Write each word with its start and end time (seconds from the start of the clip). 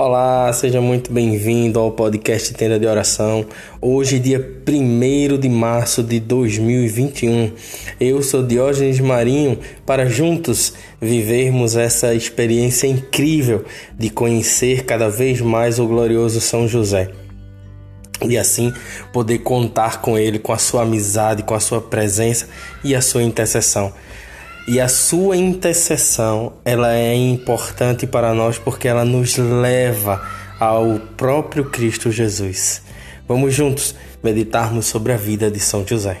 Olá, 0.00 0.52
seja 0.52 0.80
muito 0.80 1.12
bem-vindo 1.12 1.76
ao 1.80 1.90
podcast 1.90 2.54
Tenda 2.54 2.78
de 2.78 2.86
Oração. 2.86 3.44
Hoje, 3.80 4.20
dia 4.20 4.38
1 4.64 5.36
de 5.36 5.48
março 5.48 6.04
de 6.04 6.20
2021. 6.20 7.50
Eu 7.98 8.22
sou 8.22 8.44
Diógenes 8.44 9.00
Marinho 9.00 9.58
para 9.84 10.06
juntos 10.06 10.72
vivermos 11.00 11.74
essa 11.74 12.14
experiência 12.14 12.86
incrível 12.86 13.64
de 13.98 14.08
conhecer 14.08 14.84
cada 14.84 15.10
vez 15.10 15.40
mais 15.40 15.80
o 15.80 15.88
glorioso 15.88 16.40
São 16.40 16.68
José. 16.68 17.10
E 18.24 18.38
assim 18.38 18.72
poder 19.12 19.38
contar 19.38 20.00
com 20.00 20.16
ele, 20.16 20.38
com 20.38 20.52
a 20.52 20.58
sua 20.58 20.82
amizade, 20.82 21.42
com 21.42 21.54
a 21.54 21.60
sua 21.60 21.80
presença 21.80 22.48
e 22.84 22.94
a 22.94 23.00
sua 23.00 23.24
intercessão. 23.24 23.92
E 24.70 24.78
a 24.80 24.86
sua 24.86 25.34
intercessão, 25.34 26.52
ela 26.62 26.94
é 26.94 27.14
importante 27.14 28.06
para 28.06 28.34
nós 28.34 28.58
porque 28.58 28.86
ela 28.86 29.02
nos 29.02 29.38
leva 29.38 30.20
ao 30.60 31.00
próprio 31.16 31.70
Cristo 31.70 32.12
Jesus. 32.12 32.82
Vamos 33.26 33.54
juntos 33.54 33.94
meditarmos 34.22 34.84
sobre 34.84 35.14
a 35.14 35.16
vida 35.16 35.50
de 35.50 35.58
São 35.58 35.86
José. 35.86 36.18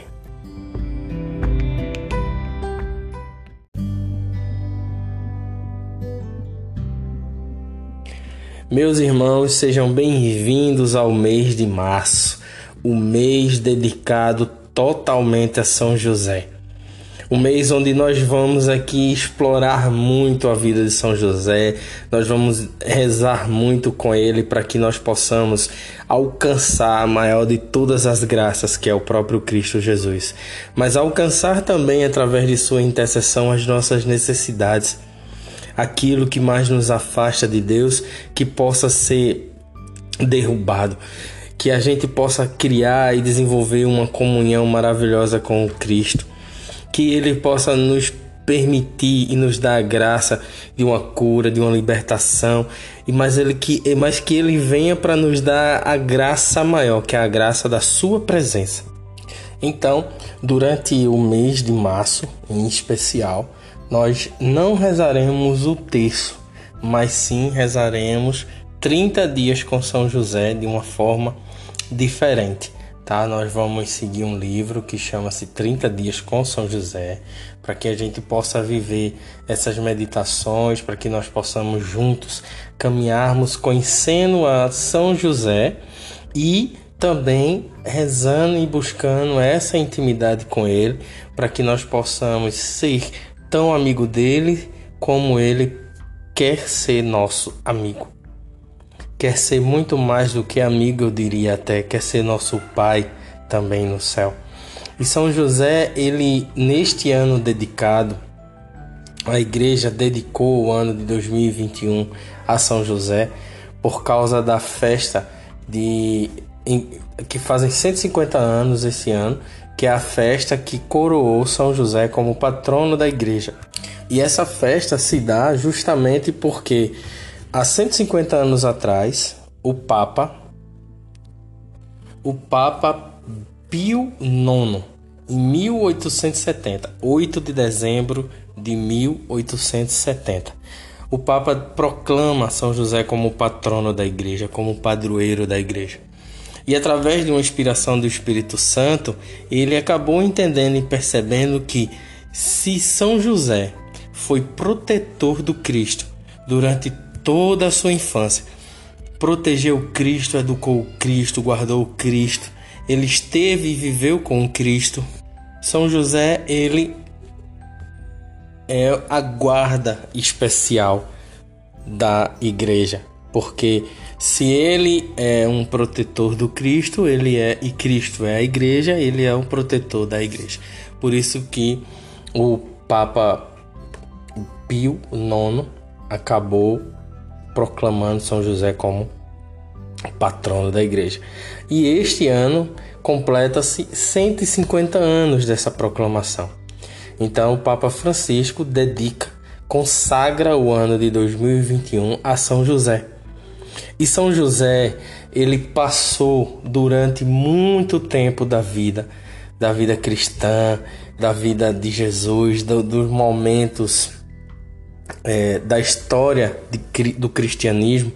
Meus 8.70 8.98
irmãos, 8.98 9.52
sejam 9.52 9.92
bem-vindos 9.92 10.94
ao 10.94 11.12
mês 11.12 11.54
de 11.54 11.66
março, 11.66 12.40
o 12.82 12.96
mês 12.96 13.58
dedicado 13.58 14.46
totalmente 14.72 15.60
a 15.60 15.64
São 15.64 15.98
José 15.98 16.48
um 17.30 17.38
mês 17.38 17.70
onde 17.70 17.92
nós 17.92 18.18
vamos 18.18 18.70
aqui 18.70 19.12
explorar 19.12 19.90
muito 19.90 20.48
a 20.48 20.54
vida 20.54 20.82
de 20.82 20.90
São 20.90 21.14
José, 21.14 21.74
nós 22.10 22.26
vamos 22.26 22.68
rezar 22.82 23.50
muito 23.50 23.92
com 23.92 24.14
ele 24.14 24.42
para 24.42 24.62
que 24.62 24.78
nós 24.78 24.96
possamos 24.96 25.68
alcançar 26.08 27.02
a 27.02 27.06
maior 27.06 27.44
de 27.44 27.58
todas 27.58 28.06
as 28.06 28.24
graças, 28.24 28.78
que 28.78 28.88
é 28.88 28.94
o 28.94 29.00
próprio 29.00 29.42
Cristo 29.42 29.78
Jesus, 29.78 30.34
mas 30.74 30.96
alcançar 30.96 31.60
também 31.60 32.02
através 32.02 32.48
de 32.48 32.56
sua 32.56 32.80
intercessão 32.80 33.52
as 33.52 33.66
nossas 33.66 34.06
necessidades, 34.06 34.98
aquilo 35.76 36.26
que 36.26 36.40
mais 36.40 36.70
nos 36.70 36.90
afasta 36.90 37.46
de 37.46 37.60
Deus, 37.60 38.02
que 38.34 38.46
possa 38.46 38.88
ser 38.88 39.52
derrubado. 40.18 40.96
Que 41.58 41.72
a 41.72 41.80
gente 41.80 42.06
possa 42.06 42.46
criar 42.46 43.16
e 43.16 43.20
desenvolver 43.20 43.84
uma 43.84 44.06
comunhão 44.06 44.64
maravilhosa 44.64 45.40
com 45.40 45.66
o 45.66 45.68
Cristo 45.68 46.24
que 46.92 47.14
Ele 47.14 47.34
possa 47.34 47.76
nos 47.76 48.12
permitir 48.48 49.30
e 49.30 49.36
nos 49.36 49.58
dar 49.58 49.76
a 49.76 49.82
graça 49.82 50.40
de 50.74 50.82
uma 50.82 50.98
cura, 50.98 51.50
de 51.50 51.60
uma 51.60 51.70
libertação, 51.70 52.64
e 53.06 53.12
mas 53.12 53.36
ele 53.36 53.52
que, 53.52 53.82
mas 53.94 54.20
que 54.20 54.34
ele 54.34 54.56
venha 54.56 54.96
para 54.96 55.14
nos 55.14 55.42
dar 55.42 55.86
a 55.86 55.98
graça 55.98 56.64
maior, 56.64 57.02
que 57.02 57.14
é 57.14 57.18
a 57.18 57.28
graça 57.28 57.68
da 57.68 57.78
sua 57.78 58.20
presença. 58.20 58.84
Então, 59.60 60.06
durante 60.42 61.06
o 61.06 61.18
mês 61.18 61.62
de 61.62 61.72
março, 61.72 62.26
em 62.48 62.66
especial, 62.66 63.54
nós 63.90 64.30
não 64.40 64.74
rezaremos 64.74 65.66
o 65.66 65.76
terço, 65.76 66.40
mas 66.82 67.12
sim 67.12 67.50
rezaremos 67.50 68.46
30 68.80 69.28
dias 69.28 69.62
com 69.62 69.82
São 69.82 70.08
José 70.08 70.54
de 70.54 70.64
uma 70.64 70.82
forma 70.82 71.36
diferente 71.92 72.77
tá? 73.08 73.26
Nós 73.26 73.50
vamos 73.50 73.88
seguir 73.88 74.22
um 74.22 74.38
livro 74.38 74.82
que 74.82 74.98
chama-se 74.98 75.46
30 75.46 75.88
dias 75.88 76.20
com 76.20 76.44
São 76.44 76.68
José, 76.68 77.22
para 77.62 77.74
que 77.74 77.88
a 77.88 77.96
gente 77.96 78.20
possa 78.20 78.62
viver 78.62 79.16
essas 79.48 79.78
meditações, 79.78 80.82
para 80.82 80.94
que 80.94 81.08
nós 81.08 81.26
possamos 81.26 81.82
juntos 81.82 82.42
caminharmos 82.76 83.56
conhecendo 83.56 84.46
a 84.46 84.70
São 84.70 85.14
José 85.16 85.76
e 86.34 86.76
também 86.98 87.70
rezando 87.82 88.58
e 88.58 88.66
buscando 88.66 89.40
essa 89.40 89.78
intimidade 89.78 90.44
com 90.44 90.68
ele, 90.68 90.98
para 91.34 91.48
que 91.48 91.62
nós 91.62 91.82
possamos 91.82 92.56
ser 92.56 93.10
tão 93.48 93.74
amigo 93.74 94.06
dele 94.06 94.70
como 95.00 95.40
ele 95.40 95.80
quer 96.34 96.58
ser 96.68 97.02
nosso 97.02 97.58
amigo 97.64 98.17
quer 99.18 99.36
ser 99.36 99.60
muito 99.60 99.98
mais 99.98 100.32
do 100.32 100.44
que 100.44 100.60
amigo, 100.60 101.04
eu 101.04 101.10
diria 101.10 101.54
até, 101.54 101.82
quer 101.82 102.00
ser 102.00 102.22
nosso 102.22 102.60
Pai 102.74 103.10
também 103.48 103.84
no 103.84 104.00
céu. 104.00 104.32
E 104.98 105.04
São 105.04 105.32
José, 105.32 105.92
ele 105.96 106.46
neste 106.54 107.10
ano 107.10 107.38
dedicado, 107.38 108.16
a 109.26 109.38
igreja 109.40 109.90
dedicou 109.90 110.66
o 110.66 110.72
ano 110.72 110.94
de 110.94 111.04
2021 111.04 112.08
a 112.46 112.56
São 112.58 112.84
José 112.84 113.28
por 113.82 114.02
causa 114.02 114.40
da 114.40 114.60
festa 114.60 115.28
de 115.68 116.30
que 117.28 117.38
fazem 117.38 117.70
150 117.70 118.38
anos 118.38 118.84
esse 118.84 119.10
ano, 119.10 119.38
que 119.76 119.86
é 119.86 119.90
a 119.90 119.98
festa 119.98 120.56
que 120.56 120.78
coroou 120.78 121.44
São 121.46 121.74
José 121.74 122.08
como 122.08 122.34
patrono 122.34 122.96
da 122.96 123.08
igreja. 123.08 123.54
E 124.10 124.20
essa 124.20 124.46
festa 124.46 124.96
se 124.96 125.20
dá 125.20 125.54
justamente 125.56 126.32
porque 126.32 126.92
Há 127.50 127.64
150 127.64 128.36
anos 128.36 128.62
atrás, 128.66 129.36
o 129.62 129.72
Papa, 129.72 130.36
o 132.22 132.34
Papa 132.34 133.14
Pio 133.70 134.12
IX, 134.20 134.84
em 135.26 135.38
1870, 135.38 136.96
8 137.00 137.40
de 137.40 137.54
dezembro 137.54 138.28
de 138.54 138.76
1870, 138.76 140.52
o 141.10 141.18
Papa 141.18 141.56
proclama 141.56 142.50
São 142.50 142.74
José 142.74 143.02
como 143.02 143.30
patrono 143.30 143.94
da 143.94 144.04
igreja, 144.04 144.46
como 144.46 144.74
padroeiro 144.74 145.46
da 145.46 145.58
igreja. 145.58 146.00
E 146.66 146.76
através 146.76 147.24
de 147.24 147.30
uma 147.30 147.40
inspiração 147.40 147.98
do 147.98 148.06
Espírito 148.06 148.58
Santo, 148.58 149.16
ele 149.50 149.74
acabou 149.74 150.22
entendendo 150.22 150.76
e 150.76 150.82
percebendo 150.82 151.62
que 151.62 151.88
se 152.30 152.78
São 152.78 153.18
José 153.18 153.72
foi 154.12 154.42
protetor 154.42 155.40
do 155.40 155.54
Cristo 155.54 156.04
durante 156.46 156.92
toda 157.28 157.66
a 157.66 157.70
sua 157.70 157.92
infância. 157.92 158.42
Protegeu 159.18 159.90
Cristo, 159.92 160.38
educou 160.38 160.86
Cristo, 160.98 161.42
guardou 161.42 161.84
Cristo. 161.84 162.50
Ele 162.88 163.04
esteve 163.04 163.68
e 163.68 163.74
viveu 163.74 164.20
com 164.20 164.48
Cristo. 164.48 165.04
São 165.60 165.90
José, 165.90 166.42
ele 166.48 166.96
é 168.66 168.98
a 169.10 169.20
guarda 169.20 170.08
especial 170.14 171.06
da 171.86 172.34
igreja, 172.40 173.02
porque 173.30 173.84
se 174.18 174.44
ele 174.44 175.12
é 175.14 175.46
um 175.46 175.66
protetor 175.66 176.34
do 176.34 176.48
Cristo, 176.48 177.06
ele 177.06 177.36
é 177.36 177.58
e 177.60 177.70
Cristo 177.72 178.24
é 178.24 178.36
a 178.36 178.42
igreja, 178.42 178.92
ele 178.92 179.22
é 179.22 179.34
o 179.34 179.44
protetor 179.44 180.06
da 180.06 180.22
igreja. 180.22 180.60
Por 180.98 181.12
isso 181.12 181.42
que 181.50 181.82
o 182.34 182.56
Papa 182.88 183.46
Pio 184.66 184.98
IX 185.12 185.66
acabou 186.08 186.96
proclamando 187.58 188.22
São 188.22 188.40
José 188.40 188.72
como 188.72 189.08
patrono 190.16 190.70
da 190.70 190.80
igreja. 190.80 191.18
E 191.68 191.88
este 191.88 192.28
ano 192.28 192.70
completa-se 193.02 193.88
150 193.92 194.96
anos 194.96 195.44
dessa 195.44 195.68
proclamação. 195.68 196.48
Então 197.18 197.54
o 197.54 197.58
Papa 197.58 197.90
Francisco 197.90 198.64
dedica, 198.64 199.26
consagra 199.66 200.56
o 200.56 200.72
ano 200.72 200.96
de 200.96 201.10
2021 201.10 202.20
a 202.22 202.36
São 202.36 202.64
José. 202.64 203.06
E 203.98 204.06
São 204.06 204.32
José, 204.32 204.94
ele 205.32 205.58
passou 205.58 206.60
durante 206.62 207.24
muito 207.24 207.98
tempo 207.98 208.44
da 208.44 208.60
vida, 208.60 209.08
da 209.58 209.72
vida 209.72 209.96
cristã, 209.96 210.78
da 211.18 211.32
vida 211.32 211.74
de 211.74 211.90
Jesus, 211.90 212.62
do, 212.62 212.84
dos 212.84 213.10
momentos 213.10 214.17
é, 215.24 215.58
da 215.58 215.78
história 215.78 216.58
de, 216.70 217.12
do 217.12 217.28
cristianismo 217.28 218.12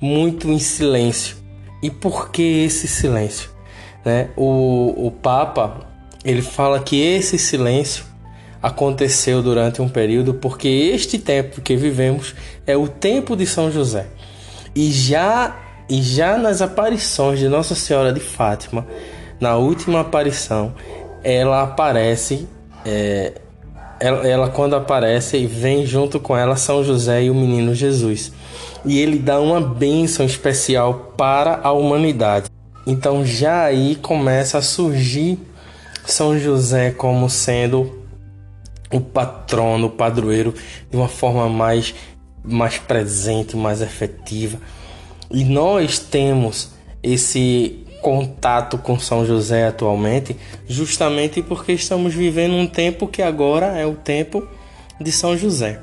muito 0.00 0.50
em 0.50 0.58
silêncio. 0.58 1.36
E 1.82 1.90
por 1.90 2.30
que 2.30 2.64
esse 2.64 2.88
silêncio? 2.88 3.50
Né? 4.04 4.28
O, 4.36 5.06
o 5.06 5.10
Papa 5.10 5.86
ele 6.24 6.42
fala 6.42 6.80
que 6.80 7.00
esse 7.00 7.38
silêncio 7.38 8.04
aconteceu 8.62 9.42
durante 9.42 9.80
um 9.80 9.88
período 9.88 10.34
porque 10.34 10.66
este 10.68 11.18
tempo 11.18 11.60
que 11.60 11.76
vivemos 11.76 12.34
é 12.66 12.76
o 12.76 12.88
tempo 12.88 13.36
de 13.36 13.46
São 13.46 13.70
José. 13.70 14.06
E 14.74 14.90
já 14.90 15.56
e 15.88 16.02
já 16.02 16.36
nas 16.36 16.60
aparições 16.60 17.38
de 17.38 17.48
Nossa 17.48 17.76
Senhora 17.76 18.12
de 18.12 18.18
Fátima, 18.18 18.84
na 19.38 19.56
última 19.56 20.00
aparição, 20.00 20.74
ela 21.22 21.62
aparece 21.62 22.48
é, 22.84 23.34
ela, 23.98 24.26
ela, 24.26 24.50
quando 24.50 24.76
aparece 24.76 25.46
vem 25.46 25.86
junto 25.86 26.20
com 26.20 26.36
ela 26.36 26.56
São 26.56 26.84
José 26.84 27.24
e 27.24 27.30
o 27.30 27.34
menino 27.34 27.74
Jesus. 27.74 28.32
E 28.84 28.98
ele 28.98 29.18
dá 29.18 29.40
uma 29.40 29.60
bênção 29.60 30.24
especial 30.24 31.12
para 31.16 31.60
a 31.62 31.72
humanidade. 31.72 32.50
Então 32.86 33.24
já 33.24 33.64
aí 33.64 33.96
começa 33.96 34.58
a 34.58 34.62
surgir 34.62 35.38
São 36.04 36.38
José 36.38 36.90
como 36.90 37.28
sendo 37.28 38.04
o 38.92 39.00
patrono, 39.00 39.88
o 39.88 39.90
padroeiro 39.90 40.54
de 40.90 40.96
uma 40.96 41.08
forma 41.08 41.48
mais 41.48 41.94
mais 42.44 42.78
presente, 42.78 43.56
mais 43.56 43.82
efetiva. 43.82 44.58
E 45.30 45.44
nós 45.44 45.98
temos 45.98 46.70
esse 47.02 47.84
contato 48.06 48.78
com 48.78 49.00
São 49.00 49.26
José 49.26 49.66
atualmente, 49.66 50.36
justamente 50.68 51.42
porque 51.42 51.72
estamos 51.72 52.14
vivendo 52.14 52.54
um 52.54 52.64
tempo 52.64 53.08
que 53.08 53.20
agora 53.20 53.76
é 53.76 53.84
o 53.84 53.96
tempo 53.96 54.46
de 55.00 55.10
São 55.10 55.36
José. 55.36 55.80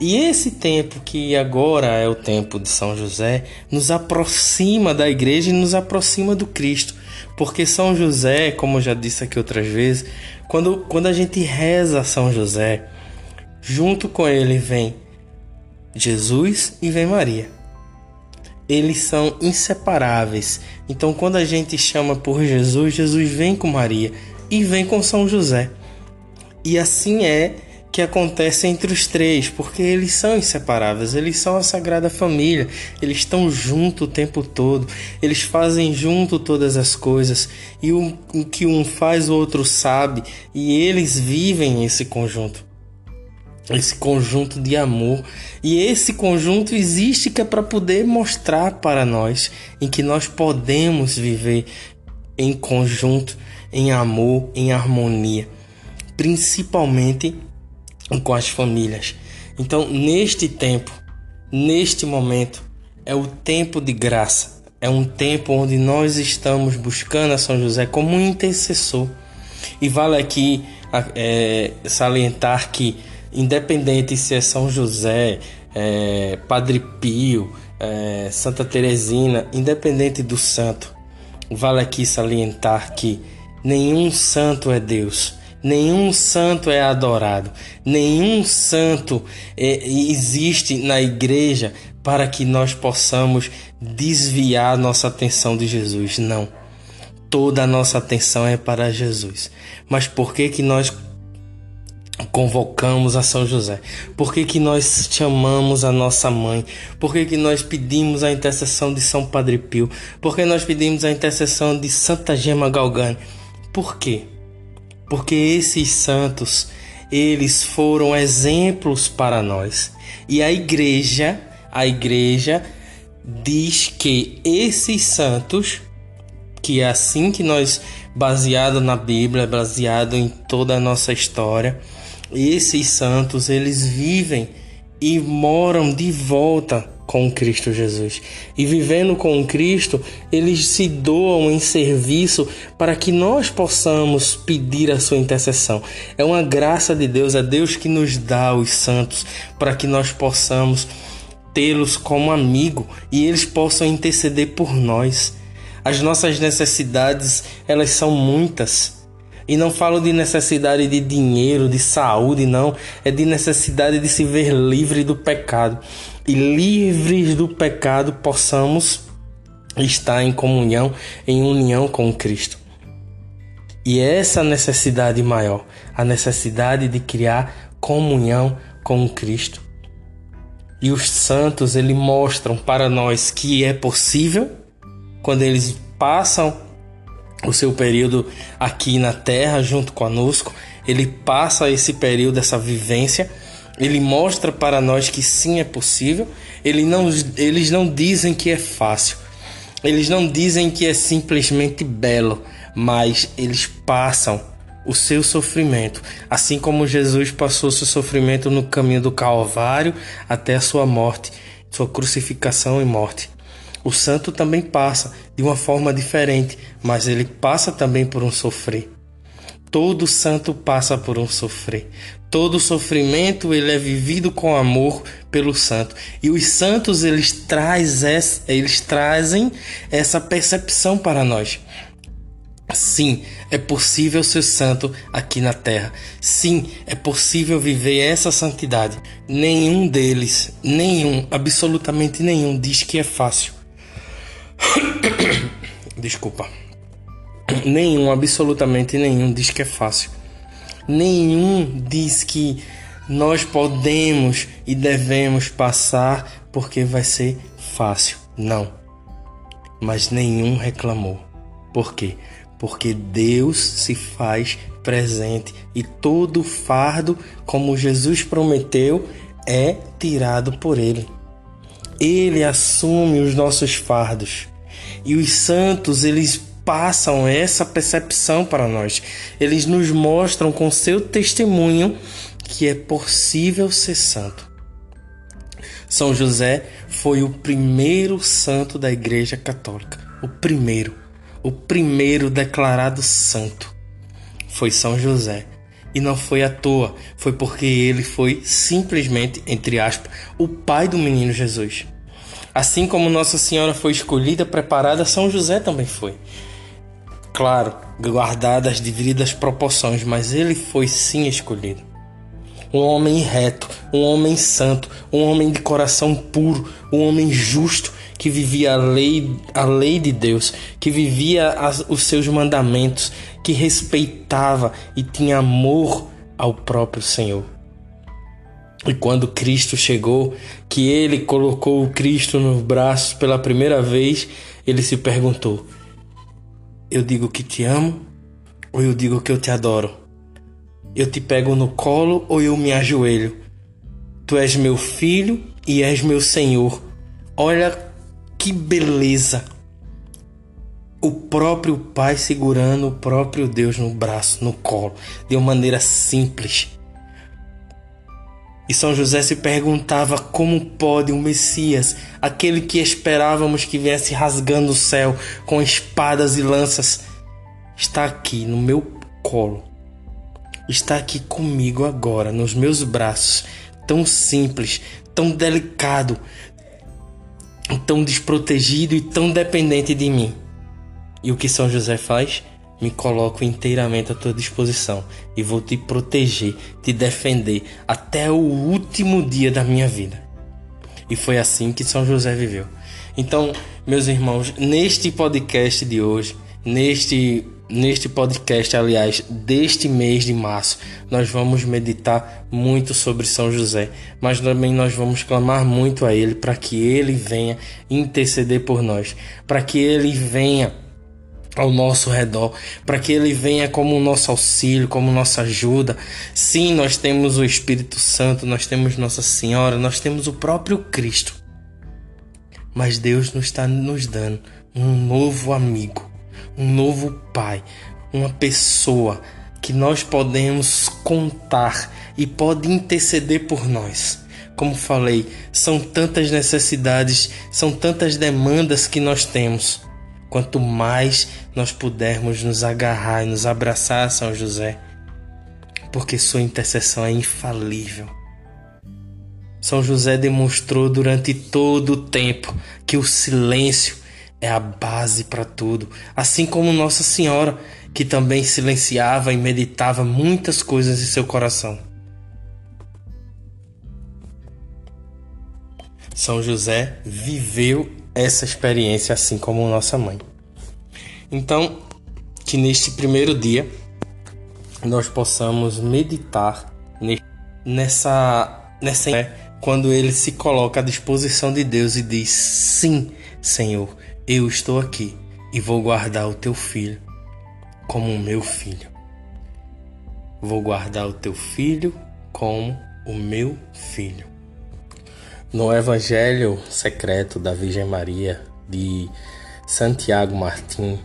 E 0.00 0.16
esse 0.16 0.52
tempo 0.52 1.02
que 1.04 1.36
agora 1.36 1.88
é 1.88 2.08
o 2.08 2.14
tempo 2.14 2.58
de 2.58 2.70
São 2.70 2.96
José 2.96 3.44
nos 3.70 3.90
aproxima 3.90 4.94
da 4.94 5.06
igreja 5.06 5.50
e 5.50 5.52
nos 5.52 5.74
aproxima 5.74 6.34
do 6.34 6.46
Cristo. 6.46 6.94
Porque 7.36 7.66
São 7.66 7.94
José, 7.94 8.52
como 8.52 8.78
eu 8.78 8.82
já 8.82 8.94
disse 8.94 9.24
aqui 9.24 9.36
outras 9.36 9.66
vezes, 9.66 10.06
quando, 10.48 10.78
quando 10.88 11.08
a 11.08 11.12
gente 11.12 11.40
reza 11.40 12.02
São 12.04 12.32
José, 12.32 12.86
junto 13.60 14.08
com 14.08 14.26
ele 14.26 14.56
vem 14.56 14.94
Jesus 15.94 16.78
e 16.80 16.90
vem 16.90 17.04
Maria. 17.04 17.50
Eles 18.68 18.98
são 18.98 19.36
inseparáveis. 19.40 20.60
Então, 20.88 21.12
quando 21.12 21.36
a 21.36 21.44
gente 21.44 21.78
chama 21.78 22.16
por 22.16 22.42
Jesus, 22.42 22.94
Jesus 22.94 23.30
vem 23.30 23.54
com 23.54 23.68
Maria 23.68 24.12
e 24.50 24.64
vem 24.64 24.84
com 24.84 25.02
São 25.02 25.28
José. 25.28 25.70
E 26.64 26.78
assim 26.78 27.24
é 27.24 27.54
que 27.96 28.02
acontece 28.02 28.66
entre 28.66 28.92
os 28.92 29.06
três, 29.06 29.48
porque 29.48 29.80
eles 29.80 30.12
são 30.12 30.36
inseparáveis, 30.36 31.14
eles 31.14 31.38
são 31.38 31.56
a 31.56 31.62
Sagrada 31.62 32.10
Família, 32.10 32.68
eles 33.00 33.16
estão 33.16 33.50
junto 33.50 34.04
o 34.04 34.06
tempo 34.06 34.42
todo, 34.42 34.86
eles 35.22 35.40
fazem 35.40 35.94
junto 35.94 36.38
todas 36.38 36.76
as 36.76 36.94
coisas, 36.94 37.48
e 37.82 37.92
o, 37.92 38.14
que 38.50 38.66
um 38.66 38.84
faz 38.84 39.30
o 39.30 39.34
outro 39.34 39.64
sabe, 39.64 40.22
e 40.54 40.78
eles 40.78 41.18
vivem 41.18 41.86
esse 41.86 42.04
conjunto. 42.04 42.65
Esse 43.68 43.96
conjunto 43.96 44.60
de 44.60 44.76
amor, 44.76 45.24
e 45.62 45.78
esse 45.82 46.12
conjunto 46.12 46.74
existe 46.74 47.30
que 47.30 47.40
é 47.40 47.44
para 47.44 47.62
poder 47.62 48.04
mostrar 48.04 48.74
para 48.74 49.04
nós 49.04 49.50
em 49.80 49.88
que 49.88 50.04
nós 50.04 50.28
podemos 50.28 51.18
viver 51.18 51.64
em 52.38 52.52
conjunto, 52.52 53.36
em 53.72 53.90
amor, 53.90 54.50
em 54.54 54.72
harmonia, 54.72 55.48
principalmente 56.16 57.34
com 58.22 58.34
as 58.34 58.48
famílias. 58.48 59.16
Então, 59.58 59.88
neste 59.88 60.48
tempo, 60.48 60.92
neste 61.50 62.06
momento, 62.06 62.62
é 63.04 63.14
o 63.14 63.26
tempo 63.26 63.80
de 63.80 63.92
graça. 63.92 64.62
É 64.80 64.88
um 64.88 65.04
tempo 65.04 65.52
onde 65.54 65.78
nós 65.78 66.18
estamos 66.18 66.76
buscando 66.76 67.32
a 67.32 67.38
São 67.38 67.58
José 67.58 67.86
como 67.86 68.20
intercessor. 68.20 69.08
E 69.80 69.88
vale 69.88 70.16
aqui 70.16 70.64
é, 71.14 71.72
salientar 71.86 72.70
que, 72.70 72.96
independente 73.36 74.16
se 74.16 74.34
é 74.34 74.40
São 74.40 74.70
José, 74.70 75.38
é, 75.74 76.38
Padre 76.48 76.80
Pio, 77.00 77.52
é, 77.78 78.28
Santa 78.32 78.64
Teresina, 78.64 79.46
independente 79.52 80.22
do 80.22 80.36
santo, 80.36 80.94
vale 81.50 81.80
aqui 81.80 82.06
salientar 82.06 82.94
que 82.94 83.20
nenhum 83.62 84.10
santo 84.10 84.70
é 84.70 84.80
Deus 84.80 85.36
Nenhum 85.66 86.12
santo 86.12 86.70
é 86.70 86.80
adorado, 86.80 87.50
nenhum 87.84 88.44
santo 88.44 89.20
é, 89.56 89.84
existe 89.84 90.76
na 90.76 91.02
igreja 91.02 91.72
para 92.04 92.28
que 92.28 92.44
nós 92.44 92.72
possamos 92.72 93.50
desviar 93.80 94.78
nossa 94.78 95.08
atenção 95.08 95.56
de 95.56 95.66
Jesus. 95.66 96.18
Não. 96.18 96.46
Toda 97.28 97.64
a 97.64 97.66
nossa 97.66 97.98
atenção 97.98 98.46
é 98.46 98.56
para 98.56 98.92
Jesus. 98.92 99.50
Mas 99.88 100.06
por 100.06 100.32
que 100.32 100.48
que 100.50 100.62
nós 100.62 100.92
convocamos 102.32 103.16
a 103.16 103.22
São 103.22 103.46
José? 103.46 103.80
Por 104.16 104.32
que, 104.32 104.44
que 104.44 104.58
nós 104.58 105.08
chamamos 105.10 105.84
a 105.84 105.92
nossa 105.92 106.30
mãe? 106.30 106.64
Por 106.98 107.12
que, 107.12 107.24
que 107.24 107.36
nós 107.36 107.62
pedimos 107.62 108.22
a 108.22 108.32
intercessão 108.32 108.92
de 108.92 109.00
São 109.00 109.26
Padre 109.26 109.58
Pio? 109.58 109.90
Por 110.20 110.34
que 110.34 110.44
nós 110.44 110.64
pedimos 110.64 111.04
a 111.04 111.10
intercessão 111.10 111.78
de 111.78 111.88
Santa 111.88 112.36
Gema 112.36 112.70
Galgani? 112.70 113.18
Por 113.72 113.98
quê? 113.98 114.24
porque 115.08 115.34
esses 115.34 115.90
santos, 115.90 116.68
eles 117.10 117.62
foram 117.62 118.14
exemplos 118.16 119.08
para 119.08 119.42
nós. 119.42 119.92
E 120.28 120.42
a 120.42 120.52
igreja, 120.52 121.40
a 121.70 121.86
igreja 121.86 122.62
diz 123.24 123.92
que 123.96 124.40
esses 124.44 125.02
santos, 125.02 125.80
que 126.60 126.80
é 126.80 126.88
assim 126.88 127.30
que 127.30 127.42
nós, 127.42 127.80
baseado 128.14 128.80
na 128.80 128.96
Bíblia, 128.96 129.46
baseado 129.46 130.14
em 130.16 130.28
toda 130.28 130.76
a 130.76 130.80
nossa 130.80 131.12
história, 131.12 131.78
esses 132.32 132.86
santos, 132.88 133.48
eles 133.48 133.86
vivem 133.86 134.48
e 135.00 135.18
moram 135.18 135.92
de 135.92 136.10
volta 136.10 136.96
com 137.06 137.30
Cristo 137.30 137.72
Jesus. 137.72 138.20
E 138.58 138.66
vivendo 138.66 139.14
com 139.14 139.44
Cristo, 139.46 140.02
eles 140.32 140.66
se 140.66 140.88
doam 140.88 141.50
em 141.50 141.60
serviço 141.60 142.48
para 142.76 142.96
que 142.96 143.12
nós 143.12 143.48
possamos 143.48 144.34
pedir 144.34 144.90
a 144.90 144.98
sua 144.98 145.16
intercessão. 145.16 145.82
É 146.18 146.24
uma 146.24 146.42
graça 146.42 146.94
de 146.94 147.06
Deus, 147.06 147.34
é 147.34 147.42
Deus 147.42 147.76
que 147.76 147.88
nos 147.88 148.18
dá 148.18 148.54
os 148.54 148.70
santos 148.70 149.24
para 149.58 149.74
que 149.74 149.86
nós 149.86 150.10
possamos 150.10 150.88
tê-los 151.54 151.96
como 151.96 152.32
amigo 152.32 152.86
e 153.10 153.24
eles 153.24 153.44
possam 153.44 153.86
interceder 153.86 154.48
por 154.48 154.74
nós. 154.74 155.34
As 155.84 156.02
nossas 156.02 156.40
necessidades, 156.40 157.44
elas 157.68 157.90
são 157.90 158.10
muitas. 158.10 158.95
E 159.48 159.56
não 159.56 159.70
falo 159.70 160.00
de 160.00 160.12
necessidade 160.12 160.86
de 160.88 161.00
dinheiro, 161.00 161.68
de 161.68 161.78
saúde, 161.78 162.46
não. 162.46 162.74
É 163.04 163.10
de 163.10 163.24
necessidade 163.24 163.98
de 163.98 164.08
se 164.08 164.24
ver 164.24 164.52
livre 164.52 165.04
do 165.04 165.14
pecado 165.14 165.78
e 166.26 166.34
livres 166.34 167.34
do 167.34 167.48
pecado 167.48 168.12
possamos 168.14 169.00
estar 169.76 170.22
em 170.22 170.32
comunhão, 170.32 170.92
em 171.26 171.42
união 171.42 171.86
com 171.86 172.12
Cristo. 172.12 172.58
E 173.84 174.00
é 174.00 174.18
essa 174.18 174.42
necessidade 174.42 175.22
maior, 175.22 175.64
a 175.94 176.04
necessidade 176.04 176.88
de 176.88 176.98
criar 176.98 177.70
comunhão 177.80 178.56
com 178.82 179.08
Cristo. 179.08 179.62
E 180.82 180.90
os 180.90 181.08
santos, 181.08 181.76
eles 181.76 181.96
mostram 181.96 182.56
para 182.56 182.88
nós 182.88 183.30
que 183.30 183.64
é 183.64 183.72
possível 183.72 184.50
quando 185.22 185.42
eles 185.42 185.78
passam 185.98 186.56
o 187.44 187.52
seu 187.52 187.72
período 187.72 188.26
aqui 188.58 188.98
na 188.98 189.12
terra 189.12 189.62
junto 189.62 189.92
conosco, 189.92 190.54
ele 190.86 191.06
passa 191.06 191.70
esse 191.70 191.94
período, 191.94 192.38
essa 192.38 192.58
vivência 192.58 193.30
ele 193.78 194.00
mostra 194.00 194.50
para 194.50 194.80
nós 194.80 195.10
que 195.10 195.22
sim 195.22 195.60
é 195.60 195.64
possível. 195.64 196.26
Ele 196.64 196.84
não, 196.84 197.08
eles 197.36 197.70
não 197.70 197.88
dizem 197.88 198.32
que 198.32 198.50
é 198.50 198.56
fácil. 198.56 199.18
Eles 199.84 200.08
não 200.08 200.26
dizem 200.26 200.70
que 200.70 200.86
é 200.86 200.94
simplesmente 200.94 201.84
belo, 201.84 202.42
mas 202.74 203.28
eles 203.36 203.66
passam 203.66 204.40
o 204.84 204.94
seu 204.94 205.22
sofrimento, 205.22 206.00
assim 206.30 206.60
como 206.60 206.86
Jesus 206.86 207.32
passou 207.32 207.72
seu 207.72 207.86
sofrimento 207.86 208.50
no 208.50 208.62
caminho 208.62 209.00
do 209.00 209.10
Calvário 209.10 209.92
até 210.28 210.54
a 210.54 210.60
sua 210.60 210.86
morte, 210.86 211.32
sua 211.70 211.88
crucificação 211.88 212.80
e 212.80 212.84
morte. 212.84 213.28
O 213.86 213.92
santo 213.92 214.32
também 214.32 214.62
passa 214.62 215.12
de 215.36 215.44
uma 215.44 215.54
forma 215.54 215.94
diferente, 215.94 216.58
mas 216.82 217.06
ele 217.06 217.24
passa 217.24 217.70
também 217.70 218.04
por 218.04 218.20
um 218.24 218.32
sofrer. 218.32 218.90
Todo 219.70 220.08
santo 220.08 220.52
passa 220.52 220.98
por 220.98 221.16
um 221.20 221.28
sofrer. 221.28 221.88
Todo 222.28 222.58
sofrimento 222.58 223.54
ele 223.54 223.70
é 223.70 223.78
vivido 223.78 224.32
com 224.32 224.56
amor 224.56 225.04
pelo 225.30 225.54
santo. 225.54 225.94
E 226.20 226.30
os 226.30 226.44
santos 226.46 227.04
eles, 227.04 227.46
eles 228.48 228.80
trazem 228.80 229.52
essa 229.88 230.20
percepção 230.20 230.98
para 230.98 231.22
nós. 231.22 231.60
Sim, 232.74 233.22
é 233.52 233.56
possível 233.56 234.24
ser 234.24 234.42
santo 234.42 234.92
aqui 235.12 235.40
na 235.40 235.52
terra. 235.52 235.92
Sim, 236.20 236.68
é 236.88 236.96
possível 236.96 237.60
viver 237.60 238.00
essa 238.00 238.32
santidade. 238.32 238.98
Nenhum 239.28 239.86
deles, 239.86 240.50
nenhum, 240.60 241.24
absolutamente 241.30 242.20
nenhum, 242.24 242.58
diz 242.58 242.82
que 242.82 242.98
é 242.98 243.04
fácil. 243.04 243.55
Desculpa. 245.96 246.46
Nenhum, 247.64 248.10
absolutamente 248.10 248.98
nenhum, 248.98 249.32
diz 249.32 249.50
que 249.50 249.62
é 249.62 249.64
fácil. 249.64 250.10
Nenhum 250.88 251.82
diz 251.88 252.22
que 252.24 252.62
nós 253.08 253.44
podemos 253.44 254.48
e 254.66 254.74
devemos 254.74 255.48
passar 255.48 256.48
porque 256.52 256.84
vai 256.84 257.04
ser 257.04 257.36
fácil. 257.56 258.18
Não. 258.36 258.72
Mas 259.80 260.10
nenhum 260.10 260.56
reclamou. 260.56 261.20
Por 261.72 261.94
quê? 261.94 262.16
Porque 262.58 262.94
Deus 262.94 263.58
se 263.58 263.94
faz 263.94 264.58
presente 264.82 265.54
e 265.74 265.82
todo 265.82 266.42
fardo, 266.42 267.18
como 267.44 267.76
Jesus 267.76 268.22
prometeu, 268.22 269.08
é 269.46 269.76
tirado 269.98 270.58
por 270.58 270.78
Ele. 270.78 271.06
Ele 272.00 272.42
assume 272.42 273.20
os 273.20 273.34
nossos 273.34 273.74
fardos. 273.74 274.48
E 275.06 275.14
os 275.14 275.30
santos, 275.32 276.02
eles 276.02 276.40
passam 276.64 277.28
essa 277.28 277.64
percepção 277.64 278.44
para 278.44 278.66
nós. 278.66 279.00
Eles 279.38 279.64
nos 279.64 279.88
mostram 279.92 280.50
com 280.50 280.68
seu 280.68 281.00
testemunho 281.00 281.96
que 282.42 282.66
é 282.66 282.74
possível 282.74 283.70
ser 283.70 283.94
santo. 283.94 284.50
São 285.88 286.12
José 286.12 286.64
foi 286.88 287.22
o 287.22 287.30
primeiro 287.30 288.18
santo 288.20 288.80
da 288.80 288.90
Igreja 288.90 289.36
Católica. 289.36 289.98
O 290.20 290.26
primeiro. 290.26 290.92
O 291.40 291.52
primeiro 291.52 292.28
declarado 292.28 293.00
santo 293.00 293.72
foi 294.48 294.72
São 294.72 294.98
José. 294.98 295.46
E 295.94 296.00
não 296.00 296.16
foi 296.16 296.42
à 296.42 296.50
toa, 296.50 296.96
foi 297.16 297.32
porque 297.32 297.64
ele 297.64 298.02
foi 298.02 298.42
simplesmente, 298.44 299.42
entre 299.46 299.78
aspas, 299.78 300.10
o 300.36 300.48
pai 300.48 300.88
do 300.88 300.98
menino 300.98 301.32
Jesus. 301.32 301.86
Assim 302.56 302.86
como 302.86 303.10
Nossa 303.10 303.36
Senhora 303.36 303.74
foi 303.74 303.92
escolhida, 303.92 304.46
preparada, 304.46 305.04
São 305.04 305.28
José 305.30 305.60
também 305.60 305.84
foi. 305.84 306.14
Claro, 307.34 307.74
guardadas 308.00 308.72
as 308.72 308.80
devidas 308.80 309.34
proporções, 309.34 310.02
mas 310.02 310.32
ele 310.32 310.54
foi 310.54 310.88
sim 310.88 311.26
escolhido 311.26 311.82
um 312.72 312.80
homem 312.80 313.18
reto, 313.18 313.68
um 313.92 314.00
homem 314.00 314.36
santo, 314.36 314.90
um 315.12 315.22
homem 315.22 315.50
de 315.50 315.60
coração 315.60 316.14
puro, 316.14 316.68
um 316.90 317.06
homem 317.06 317.30
justo 317.30 317.92
que 318.18 318.30
vivia 318.30 318.72
a 318.72 318.76
lei, 318.76 319.36
a 319.52 319.64
lei 319.64 319.98
de 319.98 320.10
Deus, 320.10 320.52
que 320.80 320.90
vivia 320.90 321.50
as, 321.50 321.84
os 321.88 322.04
seus 322.04 322.26
mandamentos, 322.26 323.12
que 323.44 323.52
respeitava 323.52 324.72
e 324.96 325.02
tinha 325.02 325.38
amor 325.38 326.08
ao 326.38 326.54
próprio 326.54 327.02
Senhor. 327.02 327.55
E 328.86 328.94
quando 328.94 329.26
Cristo 329.28 329.76
chegou, 329.76 330.34
que 330.68 330.88
ele 330.88 331.20
colocou 331.20 331.82
o 331.82 331.90
Cristo 331.90 332.38
nos 332.38 332.62
braços 332.62 333.14
pela 333.14 333.38
primeira 333.38 333.82
vez, 333.82 334.28
ele 334.66 334.80
se 334.82 334.96
perguntou: 334.96 335.66
Eu 336.90 337.02
digo 337.02 337.28
que 337.28 337.42
te 337.42 337.64
amo 337.64 338.00
ou 338.72 338.82
eu 338.82 338.94
digo 338.94 339.20
que 339.20 339.32
eu 339.32 339.38
te 339.38 339.50
adoro? 339.50 339.90
Eu 340.94 341.10
te 341.10 341.20
pego 341.20 341.56
no 341.56 341.68
colo 341.68 342.24
ou 342.28 342.40
eu 342.40 342.56
me 342.56 342.72
ajoelho? 342.72 343.36
Tu 344.24 344.36
és 344.36 344.54
meu 344.54 344.76
filho 344.76 345.42
e 345.66 345.82
és 345.82 346.00
meu 346.02 346.20
Senhor. 346.20 346.80
Olha 347.36 347.76
que 348.38 348.52
beleza! 348.52 349.44
O 351.00 351.10
próprio 351.10 351.76
Pai 351.76 352.16
segurando 352.16 352.88
o 352.88 352.92
próprio 352.92 353.46
Deus 353.48 353.78
no 353.78 353.90
braço, 353.90 354.44
no 354.44 354.52
colo, 354.52 354.94
de 355.28 355.36
uma 355.36 355.46
maneira 355.46 355.78
simples. 355.78 356.75
E 358.68 358.74
São 358.74 358.94
José 358.94 359.22
se 359.22 359.36
perguntava 359.36 360.18
como 360.18 360.60
pode 360.60 361.12
o 361.12 361.18
Messias, 361.18 361.96
aquele 362.20 362.62
que 362.62 362.78
esperávamos 362.78 363.64
que 363.64 363.78
viesse 363.78 364.12
rasgando 364.12 364.72
o 364.72 364.74
céu 364.74 365.16
com 365.44 365.62
espadas 365.62 366.36
e 366.36 366.42
lanças, 366.42 367.02
estar 367.76 368.06
aqui 368.06 368.44
no 368.44 368.56
meu 368.56 368.82
colo, 369.22 369.62
está 370.68 370.96
aqui 370.96 371.20
comigo 371.20 371.84
agora, 371.84 372.32
nos 372.32 372.54
meus 372.54 372.82
braços, 372.82 373.44
tão 373.86 374.04
simples, 374.04 374.80
tão 375.14 375.30
delicado, 375.30 376.18
tão 377.86 378.02
desprotegido 378.02 378.94
e 378.94 379.00
tão 379.00 379.30
dependente 379.30 379.94
de 379.94 380.10
mim. 380.10 380.34
E 381.22 381.30
o 381.30 381.36
que 381.36 381.48
São 381.48 381.68
José 381.68 381.96
faz? 381.96 382.42
Me 382.80 382.90
coloco 382.90 383.42
inteiramente 383.42 384.12
à 384.12 384.14
tua 384.14 384.32
disposição 384.32 385.04
e 385.36 385.42
vou 385.42 385.60
te 385.60 385.76
proteger, 385.76 386.54
te 386.82 386.92
defender 386.92 387.62
até 387.86 388.30
o 388.30 388.36
último 388.36 389.22
dia 389.22 389.50
da 389.50 389.64
minha 389.64 389.88
vida. 389.88 390.22
E 391.08 391.16
foi 391.16 391.38
assim 391.38 391.72
que 391.72 391.84
São 391.84 392.04
José 392.04 392.34
viveu. 392.34 392.66
Então, 393.16 393.52
meus 393.86 394.08
irmãos, 394.08 394.52
neste 394.58 395.10
podcast 395.10 395.84
de 395.84 396.02
hoje, 396.02 396.36
neste 396.64 397.46
Neste 397.68 398.08
podcast, 398.08 398.76
aliás, 398.76 399.24
deste 399.28 399.88
mês 399.88 400.24
de 400.24 400.32
março, 400.32 400.78
nós 401.10 401.28
vamos 401.28 401.64
meditar 401.64 402.46
muito 402.48 402.94
sobre 402.94 403.26
São 403.26 403.50
José, 403.50 403.90
mas 404.20 404.38
também 404.38 404.72
nós 404.72 404.94
vamos 404.94 405.24
clamar 405.24 405.64
muito 405.64 406.06
a 406.06 406.14
Ele 406.14 406.36
para 406.36 406.54
que 406.54 406.76
Ele 406.76 407.12
venha 407.12 407.58
interceder 407.90 408.60
por 408.60 408.82
nós, 408.82 409.16
para 409.48 409.60
que 409.62 409.80
Ele 409.80 410.12
venha 410.12 410.72
ao 411.56 411.70
nosso 411.70 412.10
redor, 412.10 412.52
para 412.84 412.98
que 412.98 413.12
Ele 413.12 413.32
venha 413.32 413.68
como 413.68 413.98
nosso 413.98 414.30
auxílio, 414.30 414.88
como 414.88 415.10
nossa 415.10 415.42
ajuda. 415.42 415.96
Sim, 416.34 416.74
nós 416.74 416.96
temos 416.96 417.38
o 417.38 417.44
Espírito 417.44 417.98
Santo, 417.98 418.46
nós 418.46 418.66
temos 418.66 418.96
Nossa 418.96 419.22
Senhora, 419.22 419.78
nós 419.78 419.98
temos 419.98 420.26
o 420.26 420.32
próprio 420.34 420.78
Cristo, 420.78 421.34
mas 422.74 422.98
Deus 422.98 423.32
nos 423.32 423.46
está 423.46 423.66
nos 423.66 424.06
dando 424.06 424.40
um 424.74 425.06
novo 425.06 425.52
amigo 425.52 426.16
um 426.56 426.72
novo 426.72 427.12
pai, 427.32 427.62
uma 428.12 428.30
pessoa 428.30 429.20
que 429.60 429.72
nós 429.72 430.02
podemos 430.02 430.88
contar 431.04 431.92
e 432.16 432.26
pode 432.26 432.70
interceder 432.70 433.46
por 433.46 433.68
nós. 433.68 434.20
Como 434.54 434.74
falei, 434.74 435.26
são 435.52 435.78
tantas 435.78 436.30
necessidades, 436.30 437.30
são 437.52 437.70
tantas 437.72 438.16
demandas 438.16 438.86
que 438.86 439.00
nós 439.00 439.24
temos. 439.24 439.85
Quanto 440.28 440.58
mais 440.58 441.28
nós 441.54 441.72
pudermos 441.72 442.42
nos 442.42 442.64
agarrar 442.64 443.24
e 443.24 443.28
nos 443.28 443.46
abraçar 443.46 444.06
a 444.06 444.10
São 444.10 444.34
José, 444.34 444.78
porque 445.92 446.18
sua 446.18 446.40
intercessão 446.40 447.04
é 447.04 447.10
infalível. 447.10 448.08
São 449.60 449.82
José 449.82 450.16
demonstrou 450.16 450.88
durante 450.88 451.34
todo 451.34 451.94
o 451.94 451.96
tempo 451.96 452.54
que 452.86 452.96
o 452.96 453.02
silêncio 453.02 453.96
é 454.40 454.48
a 454.48 454.60
base 454.60 455.24
para 455.24 455.44
tudo, 455.44 455.88
assim 456.14 456.46
como 456.46 456.72
Nossa 456.72 457.02
Senhora, 457.02 457.58
que 457.92 458.04
também 458.04 458.44
silenciava 458.44 459.32
e 459.32 459.36
meditava 459.36 460.04
muitas 460.04 460.62
coisas 460.62 461.00
em 461.00 461.06
seu 461.06 461.24
coração. 461.24 461.78
São 466.14 466.42
José 466.42 466.98
viveu 467.04 467.90
essa 468.16 468.46
experiência 468.46 469.12
assim 469.12 469.36
como 469.36 469.68
nossa 469.68 469.98
mãe. 469.98 470.18
Então, 471.30 471.78
que 472.46 472.56
neste 472.56 472.92
primeiro 472.92 473.38
dia 473.38 473.68
nós 474.82 475.08
possamos 475.08 475.78
meditar 475.78 476.72
nessa 477.64 478.62
nessa 478.80 479.10
quando 479.60 479.92
ele 479.92 480.12
se 480.12 480.32
coloca 480.32 480.80
à 480.80 480.82
disposição 480.82 481.52
de 481.52 481.62
Deus 481.62 481.96
e 481.96 482.02
diz: 482.02 482.30
"Sim, 482.30 483.12
Senhor, 483.42 483.94
eu 484.26 484.48
estou 484.48 484.80
aqui 484.80 485.14
e 485.52 485.60
vou 485.60 485.82
guardar 485.82 486.26
o 486.26 486.34
teu 486.34 486.54
filho 486.54 487.00
como 487.86 488.14
o 488.14 488.18
meu 488.18 488.40
filho. 488.40 488.88
Vou 490.40 490.62
guardar 490.62 491.06
o 491.06 491.12
teu 491.12 491.34
filho 491.34 491.94
como 492.32 492.76
o 493.06 493.14
meu 493.14 493.58
filho. 493.72 494.35
No 495.52 495.72
Evangelho 495.72 496.58
secreto 496.68 497.38
da 497.38 497.54
Virgem 497.54 497.84
Maria 497.84 498.40
de 498.68 499.08
Santiago 499.64 500.34
Martim, 500.34 500.98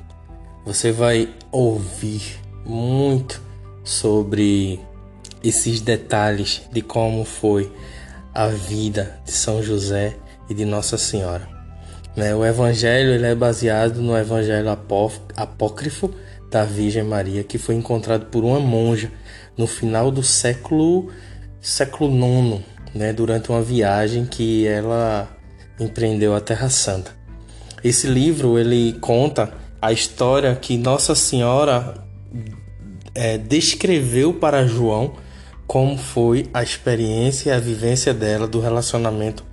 você 0.66 0.92
vai 0.92 1.30
ouvir 1.52 2.40
muito 2.66 3.40
sobre 3.84 4.80
esses 5.44 5.80
detalhes 5.80 6.64
de 6.72 6.82
como 6.82 7.24
foi 7.24 7.72
a 8.34 8.48
vida 8.48 9.20
de 9.24 9.32
São 9.32 9.62
José 9.62 10.18
e 10.50 10.56
de 10.56 10.66
Nossa 10.66 10.98
Senhora. 10.98 11.48
Né? 12.16 12.34
O 12.34 12.44
evangelho 12.44 13.12
ele 13.12 13.28
é 13.28 13.36
baseado 13.36 14.02
no 14.02 14.18
evangelho 14.18 14.70
apócrifo 15.36 16.12
da 16.50 16.66
Virgem 16.66 17.04
Maria, 17.04 17.44
que 17.44 17.60
foi 17.60 17.76
encontrado 17.76 18.26
por 18.26 18.44
uma 18.44 18.60
monja 18.60 19.12
no 19.56 19.68
final 19.68 20.10
do 20.10 20.24
século 20.24 21.12
século 21.62 22.10
IX, 22.10 22.64
né? 22.94 23.14
durante 23.14 23.50
uma 23.50 23.62
viagem 23.62 24.26
que 24.26 24.68
ela 24.68 25.28
empreendeu 25.80 26.36
à 26.36 26.40
Terra 26.40 26.70
Santa. 26.70 27.12
Esse 27.84 28.08
livro 28.08 28.60
ele 28.60 28.94
conta 29.02 29.52
a 29.82 29.92
história 29.92 30.56
que 30.56 30.78
Nossa 30.78 31.16
Senhora 31.16 31.96
é, 33.16 33.38
descreveu 33.38 34.34
para 34.34 34.68
João 34.68 35.16
como 35.66 35.98
foi 35.98 36.48
a 36.54 36.62
experiência 36.62 37.50
e 37.50 37.54
a 37.54 37.60
vivência 37.60 38.14
dela 38.14 38.48
do 38.48 38.60
relacionamento 38.60 39.44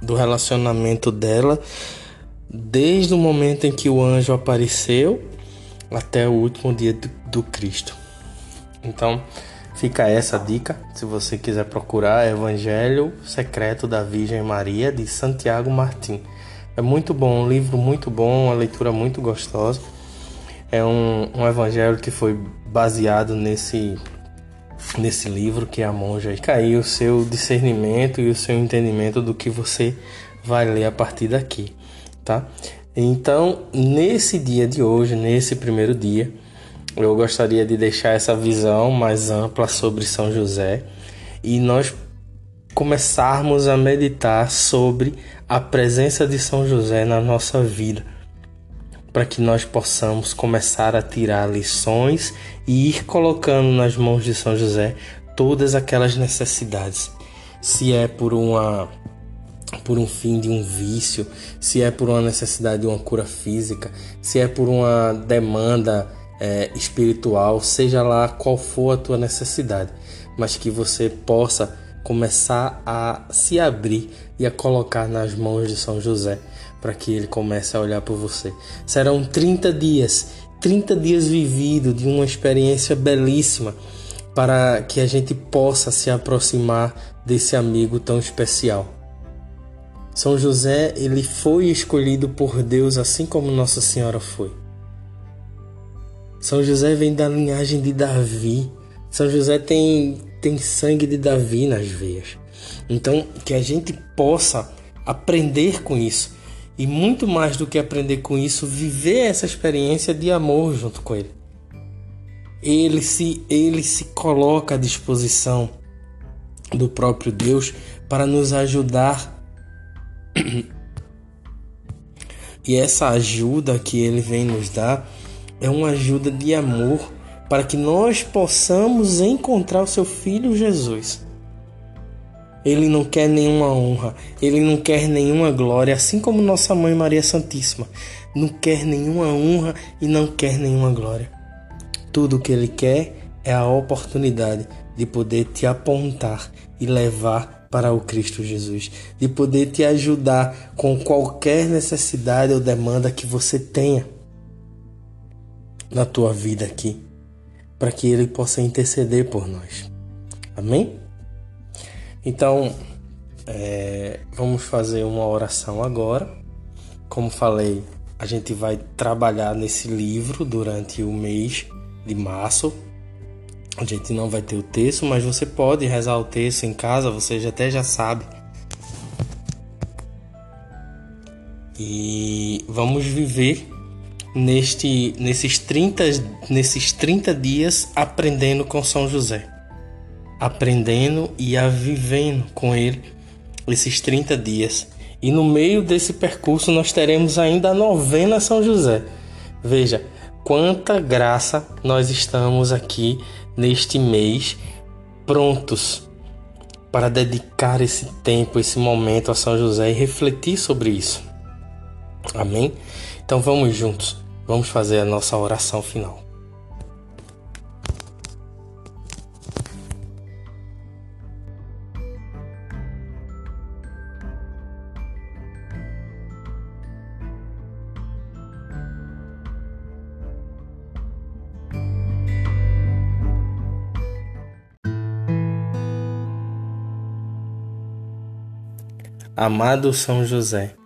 do 0.00 0.14
relacionamento 0.14 1.10
dela 1.10 1.58
desde 2.48 3.14
o 3.14 3.18
momento 3.18 3.66
em 3.66 3.72
que 3.72 3.88
o 3.88 4.02
anjo 4.02 4.32
apareceu 4.32 5.22
até 5.90 6.28
o 6.28 6.32
último 6.32 6.72
dia 6.74 6.92
do, 6.92 7.10
do 7.26 7.42
Cristo. 7.42 7.96
Então, 8.82 9.22
fica 9.84 10.08
essa 10.08 10.38
dica. 10.38 10.76
Se 10.94 11.04
você 11.04 11.36
quiser 11.36 11.66
procurar 11.66 12.26
Evangelho 12.26 13.12
Secreto 13.22 13.86
da 13.86 14.02
Virgem 14.02 14.42
Maria 14.42 14.90
de 14.90 15.06
Santiago 15.06 15.70
Martim. 15.70 16.22
É 16.74 16.80
muito 16.80 17.12
bom, 17.12 17.42
um 17.42 17.48
livro 17.48 17.76
muito 17.76 18.10
bom, 18.10 18.46
uma 18.46 18.54
leitura 18.54 18.90
muito 18.90 19.20
gostosa. 19.20 19.82
É 20.72 20.82
um, 20.82 21.28
um 21.34 21.46
evangelho 21.46 21.98
que 21.98 22.10
foi 22.10 22.34
baseado 22.66 23.36
nesse 23.36 23.98
nesse 24.96 25.28
livro 25.28 25.66
que 25.66 25.82
a 25.82 25.92
monja 25.92 26.34
fica 26.34 26.54
aí 26.54 26.76
o 26.76 26.82
seu 26.82 27.22
discernimento 27.22 28.22
e 28.22 28.30
o 28.30 28.34
seu 28.34 28.58
entendimento 28.58 29.20
do 29.20 29.34
que 29.34 29.50
você 29.50 29.94
vai 30.42 30.64
ler 30.64 30.86
a 30.86 30.92
partir 30.92 31.28
daqui, 31.28 31.74
tá? 32.24 32.46
Então, 32.96 33.64
nesse 33.72 34.38
dia 34.38 34.66
de 34.66 34.82
hoje, 34.82 35.14
nesse 35.14 35.56
primeiro 35.56 35.94
dia, 35.94 36.32
eu 36.96 37.14
gostaria 37.16 37.66
de 37.66 37.76
deixar 37.76 38.10
essa 38.10 38.36
visão 38.36 38.90
mais 38.90 39.30
ampla 39.30 39.66
sobre 39.66 40.04
São 40.04 40.32
José 40.32 40.84
e 41.42 41.58
nós 41.58 41.92
começarmos 42.72 43.66
a 43.66 43.76
meditar 43.76 44.50
sobre 44.50 45.14
a 45.48 45.60
presença 45.60 46.26
de 46.26 46.38
São 46.38 46.66
José 46.68 47.04
na 47.04 47.20
nossa 47.20 47.62
vida, 47.62 48.04
para 49.12 49.24
que 49.24 49.40
nós 49.40 49.64
possamos 49.64 50.32
começar 50.32 50.94
a 50.94 51.02
tirar 51.02 51.50
lições 51.50 52.32
e 52.66 52.90
ir 52.90 53.04
colocando 53.04 53.68
nas 53.68 53.96
mãos 53.96 54.24
de 54.24 54.34
São 54.34 54.56
José 54.56 54.94
todas 55.36 55.74
aquelas 55.74 56.16
necessidades. 56.16 57.10
Se 57.60 57.92
é 57.92 58.06
por 58.06 58.32
uma 58.32 58.88
por 59.82 59.98
um 59.98 60.06
fim 60.06 60.38
de 60.38 60.48
um 60.48 60.62
vício, 60.62 61.26
se 61.60 61.82
é 61.82 61.90
por 61.90 62.08
uma 62.08 62.20
necessidade 62.20 62.82
de 62.82 62.86
uma 62.86 62.98
cura 62.98 63.24
física, 63.24 63.90
se 64.22 64.38
é 64.38 64.46
por 64.46 64.68
uma 64.68 65.12
demanda 65.12 66.08
é, 66.40 66.70
espiritual, 66.74 67.60
seja 67.60 68.02
lá 68.02 68.28
qual 68.28 68.56
for 68.56 68.92
a 68.92 68.96
tua 68.96 69.16
necessidade, 69.16 69.92
mas 70.36 70.56
que 70.56 70.70
você 70.70 71.08
possa 71.08 71.76
começar 72.02 72.82
a 72.84 73.22
se 73.30 73.58
abrir 73.58 74.10
e 74.38 74.44
a 74.44 74.50
colocar 74.50 75.08
nas 75.08 75.34
mãos 75.34 75.68
de 75.68 75.76
São 75.76 76.00
José 76.00 76.38
para 76.80 76.92
que 76.92 77.14
ele 77.14 77.26
comece 77.26 77.76
a 77.76 77.80
olhar 77.80 78.02
por 78.02 78.16
você. 78.16 78.52
Serão 78.86 79.24
30 79.24 79.72
dias, 79.72 80.28
30 80.60 80.94
dias 80.96 81.26
vividos 81.26 81.94
de 81.94 82.06
uma 82.06 82.24
experiência 82.24 82.94
belíssima 82.94 83.74
para 84.34 84.82
que 84.82 85.00
a 85.00 85.06
gente 85.06 85.34
possa 85.34 85.90
se 85.90 86.10
aproximar 86.10 86.94
desse 87.24 87.56
amigo 87.56 87.98
tão 87.98 88.18
especial. 88.18 88.92
São 90.14 90.38
José, 90.38 90.92
ele 90.96 91.22
foi 91.22 91.66
escolhido 91.66 92.28
por 92.28 92.62
Deus 92.62 92.98
assim 92.98 93.24
como 93.24 93.50
Nossa 93.50 93.80
Senhora 93.80 94.20
foi. 94.20 94.63
São 96.44 96.62
José 96.62 96.94
vem 96.94 97.14
da 97.14 97.26
linhagem 97.26 97.80
de 97.80 97.90
Davi. 97.90 98.70
São 99.10 99.30
José 99.30 99.58
tem, 99.58 100.20
tem 100.42 100.58
sangue 100.58 101.06
de 101.06 101.16
Davi 101.16 101.66
nas 101.66 101.86
veias. 101.86 102.36
Então, 102.86 103.26
que 103.46 103.54
a 103.54 103.62
gente 103.62 103.94
possa 104.14 104.70
aprender 105.06 105.82
com 105.82 105.96
isso. 105.96 106.36
E 106.76 106.86
muito 106.86 107.26
mais 107.26 107.56
do 107.56 107.66
que 107.66 107.78
aprender 107.78 108.18
com 108.18 108.36
isso, 108.36 108.66
viver 108.66 109.20
essa 109.20 109.46
experiência 109.46 110.12
de 110.12 110.30
amor 110.30 110.74
junto 110.74 111.00
com 111.00 111.16
ele. 111.16 111.30
Ele 112.62 113.00
se, 113.00 113.42
ele 113.48 113.82
se 113.82 114.04
coloca 114.12 114.74
à 114.74 114.78
disposição 114.78 115.70
do 116.74 116.90
próprio 116.90 117.32
Deus 117.32 117.72
para 118.06 118.26
nos 118.26 118.52
ajudar. 118.52 119.42
E 122.66 122.76
essa 122.76 123.10
ajuda 123.10 123.78
que 123.78 124.00
ele 124.00 124.22
vem 124.22 124.42
nos 124.46 124.70
dar 124.70 125.06
é 125.60 125.68
uma 125.68 125.90
ajuda 125.90 126.30
de 126.30 126.54
amor 126.54 127.12
para 127.48 127.64
que 127.64 127.76
nós 127.76 128.22
possamos 128.22 129.20
encontrar 129.20 129.82
o 129.82 129.86
seu 129.86 130.04
filho 130.04 130.56
Jesus. 130.56 131.22
Ele 132.64 132.88
não 132.88 133.04
quer 133.04 133.28
nenhuma 133.28 133.66
honra, 133.72 134.14
ele 134.40 134.60
não 134.60 134.78
quer 134.78 135.06
nenhuma 135.06 135.50
glória, 135.50 135.94
assim 135.94 136.18
como 136.18 136.40
nossa 136.40 136.74
mãe 136.74 136.94
Maria 136.94 137.22
Santíssima 137.22 137.86
não 138.34 138.48
quer 138.48 138.84
nenhuma 138.84 139.28
honra 139.28 139.74
e 140.00 140.06
não 140.06 140.26
quer 140.26 140.58
nenhuma 140.58 140.90
glória. 140.90 141.30
Tudo 142.12 142.36
o 142.36 142.40
que 142.40 142.52
ele 142.52 142.68
quer 142.68 143.16
é 143.44 143.52
a 143.52 143.66
oportunidade 143.66 144.66
de 144.96 145.06
poder 145.06 145.44
te 145.46 145.66
apontar 145.66 146.50
e 146.80 146.86
levar 146.86 147.68
para 147.70 147.92
o 147.92 148.00
Cristo 148.00 148.42
Jesus, 148.42 148.90
de 149.18 149.28
poder 149.28 149.66
te 149.66 149.84
ajudar 149.84 150.72
com 150.76 150.98
qualquer 150.98 151.66
necessidade 151.66 152.52
ou 152.52 152.60
demanda 152.60 153.10
que 153.10 153.26
você 153.26 153.58
tenha 153.58 154.06
na 155.90 156.04
tua 156.04 156.32
vida 156.32 156.64
aqui, 156.64 157.04
para 157.78 157.92
que 157.92 158.08
Ele 158.08 158.26
possa 158.26 158.60
interceder 158.60 159.28
por 159.28 159.46
nós. 159.46 159.90
Amém? 160.56 160.98
Então, 162.24 162.74
é, 163.46 164.20
vamos 164.32 164.62
fazer 164.62 165.04
uma 165.04 165.26
oração 165.26 165.82
agora. 165.82 166.28
Como 167.08 167.30
falei, 167.30 167.82
a 168.18 168.26
gente 168.26 168.54
vai 168.54 168.78
trabalhar 168.96 169.54
nesse 169.54 169.88
livro 169.88 170.44
durante 170.44 171.02
o 171.02 171.12
mês 171.12 171.66
de 172.06 172.14
março. 172.14 172.72
A 173.76 173.84
gente 173.84 174.12
não 174.12 174.30
vai 174.30 174.40
ter 174.40 174.56
o 174.56 174.62
texto, 174.62 175.04
mas 175.04 175.24
você 175.24 175.44
pode 175.44 175.84
rezar 175.86 176.16
o 176.16 176.24
texto 176.24 176.64
em 176.64 176.72
casa, 176.72 177.10
você 177.10 177.40
já 177.40 177.48
até 177.48 177.70
já 177.70 177.82
sabe. 177.82 178.24
E 181.78 182.64
vamos 182.68 183.04
viver 183.04 183.68
neste, 184.34 185.14
nesses, 185.18 185.58
30, 185.58 186.04
nesses 186.50 186.92
30 186.92 187.34
dias 187.34 187.88
aprendendo 187.94 188.64
com 188.64 188.82
São 188.82 189.08
José. 189.08 189.46
Aprendendo 190.40 191.30
e 191.38 191.56
a 191.56 191.68
vivendo 191.68 192.44
com 192.52 192.74
ele 192.74 193.02
esses 193.68 194.00
30 194.00 194.36
dias. 194.36 194.88
E 195.22 195.30
no 195.30 195.44
meio 195.44 195.82
desse 195.82 196.14
percurso 196.14 196.70
nós 196.70 196.92
teremos 196.92 197.38
ainda 197.38 197.70
a 197.70 197.74
novena 197.74 198.40
São 198.40 198.62
José. 198.62 199.02
Veja 199.62 200.04
quanta 200.44 201.00
graça 201.00 201.66
nós 201.82 202.10
estamos 202.10 202.72
aqui 202.72 203.18
neste 203.56 203.98
mês 203.98 204.56
prontos 205.24 206.06
para 206.92 207.08
dedicar 207.08 207.80
esse 207.80 208.04
tempo, 208.22 208.58
esse 208.58 208.78
momento 208.78 209.30
a 209.30 209.34
São 209.34 209.56
José 209.56 209.90
e 209.90 209.94
refletir 209.94 210.58
sobre 210.58 210.90
isso. 210.90 211.22
Amém? 212.34 212.72
Então 213.24 213.40
vamos 213.40 213.74
juntos. 213.74 214.23
Vamos 214.46 214.68
fazer 214.68 215.00
a 215.00 215.04
nossa 215.04 215.36
oração 215.36 215.82
final. 215.82 216.22
Amado 239.36 239.92
São 239.92 240.24
José, 240.24 240.76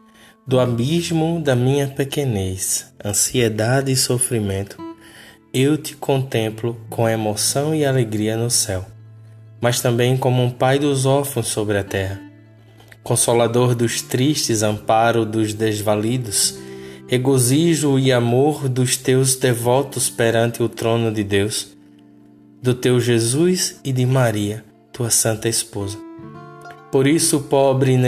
do 0.49 0.59
abismo 0.59 1.39
da 1.43 1.55
minha 1.55 1.87
pequenez, 1.87 2.91
ansiedade 3.05 3.93
e 3.93 3.97
sofrimento, 3.97 4.79
eu 5.53 5.77
te 5.77 5.95
contemplo 5.95 6.81
com 6.89 7.07
emoção 7.07 7.75
e 7.75 7.85
alegria 7.85 8.35
no 8.35 8.51
céu, 8.51 8.87
mas 9.61 9.83
também 9.83 10.17
como 10.17 10.43
um 10.43 10.49
pai 10.49 10.79
dos 10.79 11.05
órfãos 11.05 11.49
sobre 11.49 11.77
a 11.77 11.85
terra, 11.85 12.19
consolador 13.03 13.75
dos 13.75 14.01
tristes, 14.01 14.63
amparo 14.63 15.27
dos 15.27 15.53
desvalidos, 15.53 16.59
regozijo 17.07 17.99
e 17.99 18.11
amor 18.11 18.71
dos 18.71 18.97
teus 18.97 19.37
devotos 19.37 20.09
perante 20.09 20.63
o 20.63 20.69
trono 20.69 21.13
de 21.13 21.25
Deus, 21.25 21.77
do 22.63 22.73
teu 22.73 22.99
Jesus 22.99 23.79
e 23.85 23.93
de 23.93 24.07
Maria, 24.07 24.65
tua 24.95 25.11
santa 25.11 25.47
esposa. 25.47 25.99
Por 26.91 27.07
isso, 27.07 27.41
pobre 27.41 27.99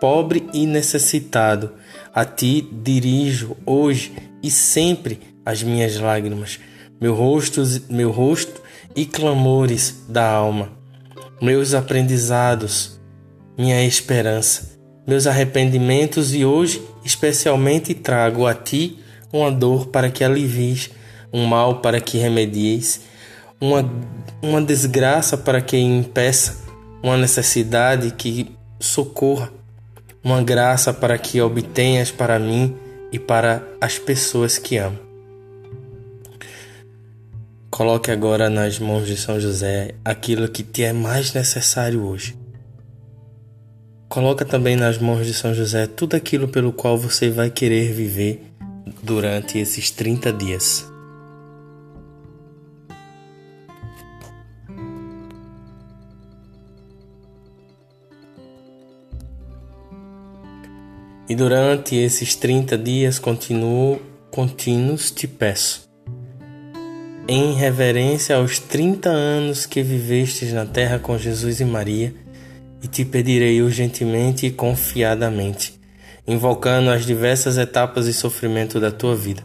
pobre 0.00 0.48
e 0.52 0.66
necessitado, 0.66 1.72
a 2.14 2.24
ti 2.24 2.66
dirijo 2.72 3.56
hoje 3.64 4.12
e 4.42 4.50
sempre 4.50 5.20
as 5.44 5.62
minhas 5.62 5.98
lágrimas, 5.98 6.58
meu 7.00 7.14
rosto, 7.14 7.62
meu 7.88 8.10
rosto 8.10 8.60
e 8.94 9.04
clamores 9.04 10.04
da 10.08 10.28
alma, 10.28 10.70
meus 11.40 11.74
aprendizados, 11.74 12.98
minha 13.56 13.84
esperança, 13.84 14.78
meus 15.06 15.26
arrependimentos 15.26 16.34
e 16.34 16.44
hoje 16.44 16.82
especialmente 17.04 17.94
trago 17.94 18.46
a 18.46 18.54
ti 18.54 18.98
uma 19.32 19.50
dor 19.50 19.86
para 19.86 20.10
que 20.10 20.24
alivies, 20.24 20.90
um 21.32 21.44
mal 21.44 21.80
para 21.80 22.00
que 22.00 22.18
remedieis, 22.18 23.02
uma, 23.60 23.88
uma 24.42 24.62
desgraça 24.62 25.36
para 25.36 25.60
que 25.60 25.76
impeça, 25.76 26.64
uma 27.02 27.16
necessidade 27.16 28.10
que 28.12 28.50
socorra 28.80 29.55
uma 30.26 30.42
graça 30.42 30.92
para 30.92 31.16
que 31.16 31.40
obtenhas 31.40 32.10
para 32.10 32.36
mim 32.36 32.76
e 33.12 33.18
para 33.18 33.62
as 33.80 33.96
pessoas 33.96 34.58
que 34.58 34.76
amo. 34.76 34.98
Coloque 37.70 38.10
agora 38.10 38.50
nas 38.50 38.80
mãos 38.80 39.06
de 39.06 39.16
São 39.16 39.38
José 39.38 39.94
aquilo 40.04 40.48
que 40.48 40.64
te 40.64 40.82
é 40.82 40.92
mais 40.92 41.32
necessário 41.32 42.02
hoje. 42.02 42.36
Coloca 44.08 44.44
também 44.44 44.74
nas 44.74 44.98
mãos 44.98 45.24
de 45.24 45.32
São 45.32 45.54
José 45.54 45.86
tudo 45.86 46.16
aquilo 46.16 46.48
pelo 46.48 46.72
qual 46.72 46.98
você 46.98 47.30
vai 47.30 47.48
querer 47.48 47.92
viver 47.92 48.42
durante 49.04 49.58
esses 49.60 49.92
30 49.92 50.32
dias. 50.32 50.95
E 61.28 61.34
durante 61.34 61.96
esses 61.96 62.36
30 62.36 62.78
dias 62.78 63.18
continuo, 63.18 64.00
contínuos 64.30 65.10
te 65.10 65.26
peço, 65.26 65.88
em 67.26 67.52
reverência 67.54 68.36
aos 68.36 68.60
30 68.60 69.08
anos 69.08 69.66
que 69.66 69.82
vivestes 69.82 70.52
na 70.52 70.64
terra 70.64 71.00
com 71.00 71.18
Jesus 71.18 71.58
e 71.58 71.64
Maria, 71.64 72.14
e 72.80 72.86
te 72.86 73.04
pedirei 73.04 73.60
urgentemente 73.60 74.46
e 74.46 74.52
confiadamente, 74.52 75.80
invocando 76.28 76.90
as 76.90 77.04
diversas 77.04 77.58
etapas 77.58 78.06
e 78.06 78.12
sofrimento 78.12 78.78
da 78.78 78.92
tua 78.92 79.16
vida. 79.16 79.42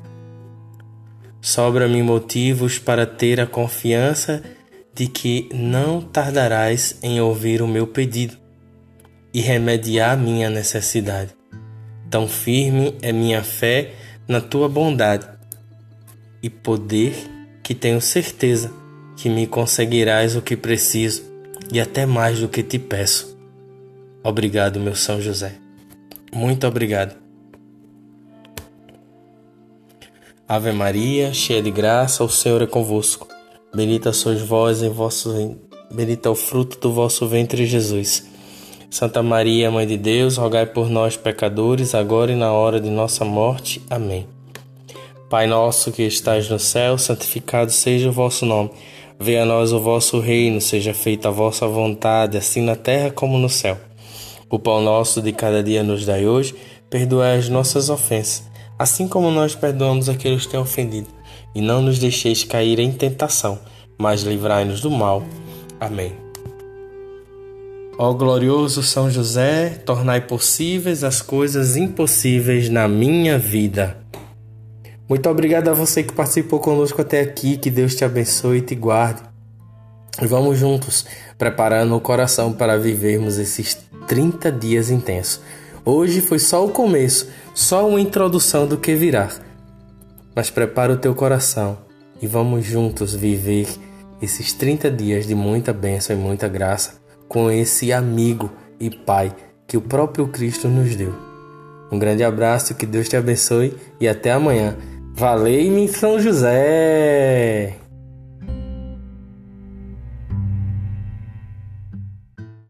Sobra-me 1.41 2.03
motivos 2.03 2.77
para 2.77 3.07
ter 3.07 3.39
a 3.41 3.47
confiança 3.47 4.43
de 4.93 5.07
que 5.07 5.49
não 5.51 5.99
tardarás 5.99 6.99
em 7.01 7.19
ouvir 7.19 7.63
o 7.63 7.67
meu 7.67 7.87
pedido 7.87 8.37
e 9.33 9.41
remediar 9.41 10.15
minha 10.15 10.49
necessidade. 10.49 11.40
Tão 12.12 12.28
firme 12.28 12.93
é 13.02 13.13
minha 13.13 13.41
fé 13.41 13.93
na 14.28 14.41
tua 14.41 14.67
bondade 14.67 15.26
e 16.43 16.50
poder 16.50 17.15
que 17.63 17.74
tenho 17.74 18.02
certeza 18.02 18.69
que 19.15 19.30
me 19.30 19.47
conseguirás 19.47 20.36
o 20.36 20.41
que 20.41 20.58
preciso 20.58 21.24
e 21.71 21.80
até 21.80 22.06
mais 22.06 22.39
do 22.39 22.50
que 22.50 22.62
te 22.62 22.78
peço. 22.78 23.38
Obrigado, 24.21 24.78
meu 24.78 24.93
São 24.93 25.21
José. 25.21 25.54
Muito 26.34 26.67
obrigado. 26.67 27.15
Ave 30.45 30.74
Maria, 30.74 31.34
cheia 31.34 31.62
de 31.62 31.71
graça, 31.71 32.26
o 32.26 32.30
Senhor 32.30 32.62
é 32.62 32.67
convosco. 32.67 33.26
Bendita 33.74 34.12
sois 34.12 34.41
vós 34.41 34.84
em 34.84 34.89
vosso 34.89 35.58
bendito 35.89 36.26
é 36.26 36.30
o 36.30 36.36
fruto 36.36 36.78
do 36.78 36.91
vosso 36.91 37.26
ventre, 37.26 37.65
Jesus. 37.65 38.30
Santa 38.91 39.23
Maria, 39.23 39.71
Mãe 39.71 39.88
de 39.88 39.95
Deus, 39.95 40.36
rogai 40.36 40.65
por 40.65 40.89
nós 40.89 41.15
pecadores, 41.15 41.95
agora 41.95 42.34
e 42.34 42.36
na 42.36 42.51
hora 42.51 42.77
de 42.77 42.89
nossa 42.89 43.23
morte. 43.23 43.82
Amém. 43.89 44.27
Pai 45.30 45.47
nosso 45.47 45.93
que 45.93 46.04
estais 46.04 46.49
no 46.49 46.60
céu, 46.60 46.97
santificado 46.97 47.71
seja 47.71 48.10
o 48.10 48.12
vosso 48.12 48.45
nome. 48.45 48.69
Venha 49.17 49.43
a 49.43 49.45
nós 49.45 49.71
o 49.71 49.80
vosso 49.80 50.19
reino, 50.19 50.60
seja 50.60 50.93
feita 50.93 51.30
a 51.30 51.32
vossa 51.32 51.65
vontade, 51.69 52.38
assim 52.38 52.62
na 52.62 52.75
terra 52.75 53.10
como 53.10 53.38
no 53.38 53.47
céu. 53.47 53.77
O 54.49 54.60
pão 54.60 54.82
nosso 54.82 55.21
de 55.21 55.32
cada 55.32 55.63
dia 55.63 55.84
nos 55.84 56.06
dai 56.06 56.27
hoje, 56.27 56.54
perdoai 56.89 57.38
as 57.38 57.47
nossas 57.47 57.89
ofensas, 57.89 58.43
assim 58.77 59.08
como 59.08 59.32
nós 59.32 59.56
perdoamos 59.56 60.10
aqueles 60.10 60.45
que 60.45 60.51
têm 60.51 60.60
ofendido. 60.60 61.08
E 61.56 61.62
não 61.62 61.82
nos 61.82 61.97
deixeis 61.97 62.43
cair 62.43 62.77
em 62.77 62.91
tentação, 62.91 63.58
mas 63.97 64.23
livrai-nos 64.23 64.82
do 64.82 64.91
mal. 64.91 65.23
Amém. 65.80 66.20
Ó 67.97 68.13
glorioso 68.13 68.82
São 68.82 69.12
José, 69.12 69.69
tornai 69.86 70.21
possíveis 70.21 71.04
as 71.04 71.21
coisas 71.21 71.75
impossíveis 71.75 72.69
na 72.69 72.88
minha 72.88 73.38
vida. 73.38 73.97
Muito 75.10 75.30
obrigado 75.30 75.67
a 75.67 75.73
você 75.73 76.01
que 76.01 76.13
participou 76.13 76.60
conosco 76.60 77.01
até 77.01 77.19
aqui. 77.19 77.58
Que 77.58 77.69
Deus 77.69 77.93
te 77.93 78.06
abençoe 78.06 78.60
e 78.60 78.62
te 78.62 78.75
guarde. 78.75 79.21
E 80.21 80.25
vamos 80.25 80.58
juntos, 80.58 81.06
preparando 81.38 81.95
o 81.95 81.99
coração 81.99 82.54
para 82.54 82.77
vivermos 82.77 83.38
esses 83.38 83.77
30 84.08 84.51
dias 84.54 84.89
intensos. 84.89 85.41
Hoje 85.84 86.21
foi 86.21 86.39
só 86.39 86.65
o 86.65 86.69
começo, 86.69 87.27
só 87.54 87.88
uma 87.88 87.99
introdução 87.99 88.65
do 88.65 88.77
que 88.77 88.95
virá. 88.95 89.30
Mas 90.34 90.49
prepara 90.49 90.93
o 90.93 90.97
teu 90.97 91.13
coração 91.13 91.77
e 92.21 92.25
vamos 92.25 92.65
juntos 92.65 93.13
viver 93.13 93.67
esses 94.21 94.54
30 94.54 94.89
dias 94.89 95.27
de 95.27 95.36
muita 95.36 95.73
bênção 95.73 96.15
e 96.15 96.19
muita 96.19 96.47
graça 96.47 97.00
com 97.31 97.49
esse 97.49 97.93
amigo 97.93 98.51
e 98.77 98.89
pai 98.89 99.33
que 99.65 99.77
o 99.77 99.81
próprio 99.81 100.27
Cristo 100.27 100.67
nos 100.67 100.97
deu. 100.97 101.13
Um 101.89 101.97
grande 101.97 102.25
abraço, 102.25 102.75
que 102.75 102.85
Deus 102.85 103.07
te 103.07 103.15
abençoe 103.15 103.73
e 104.01 104.07
até 104.07 104.33
amanhã. 104.33 104.75
Valei-me 105.13 105.87
São 105.87 106.19
José! 106.19 107.80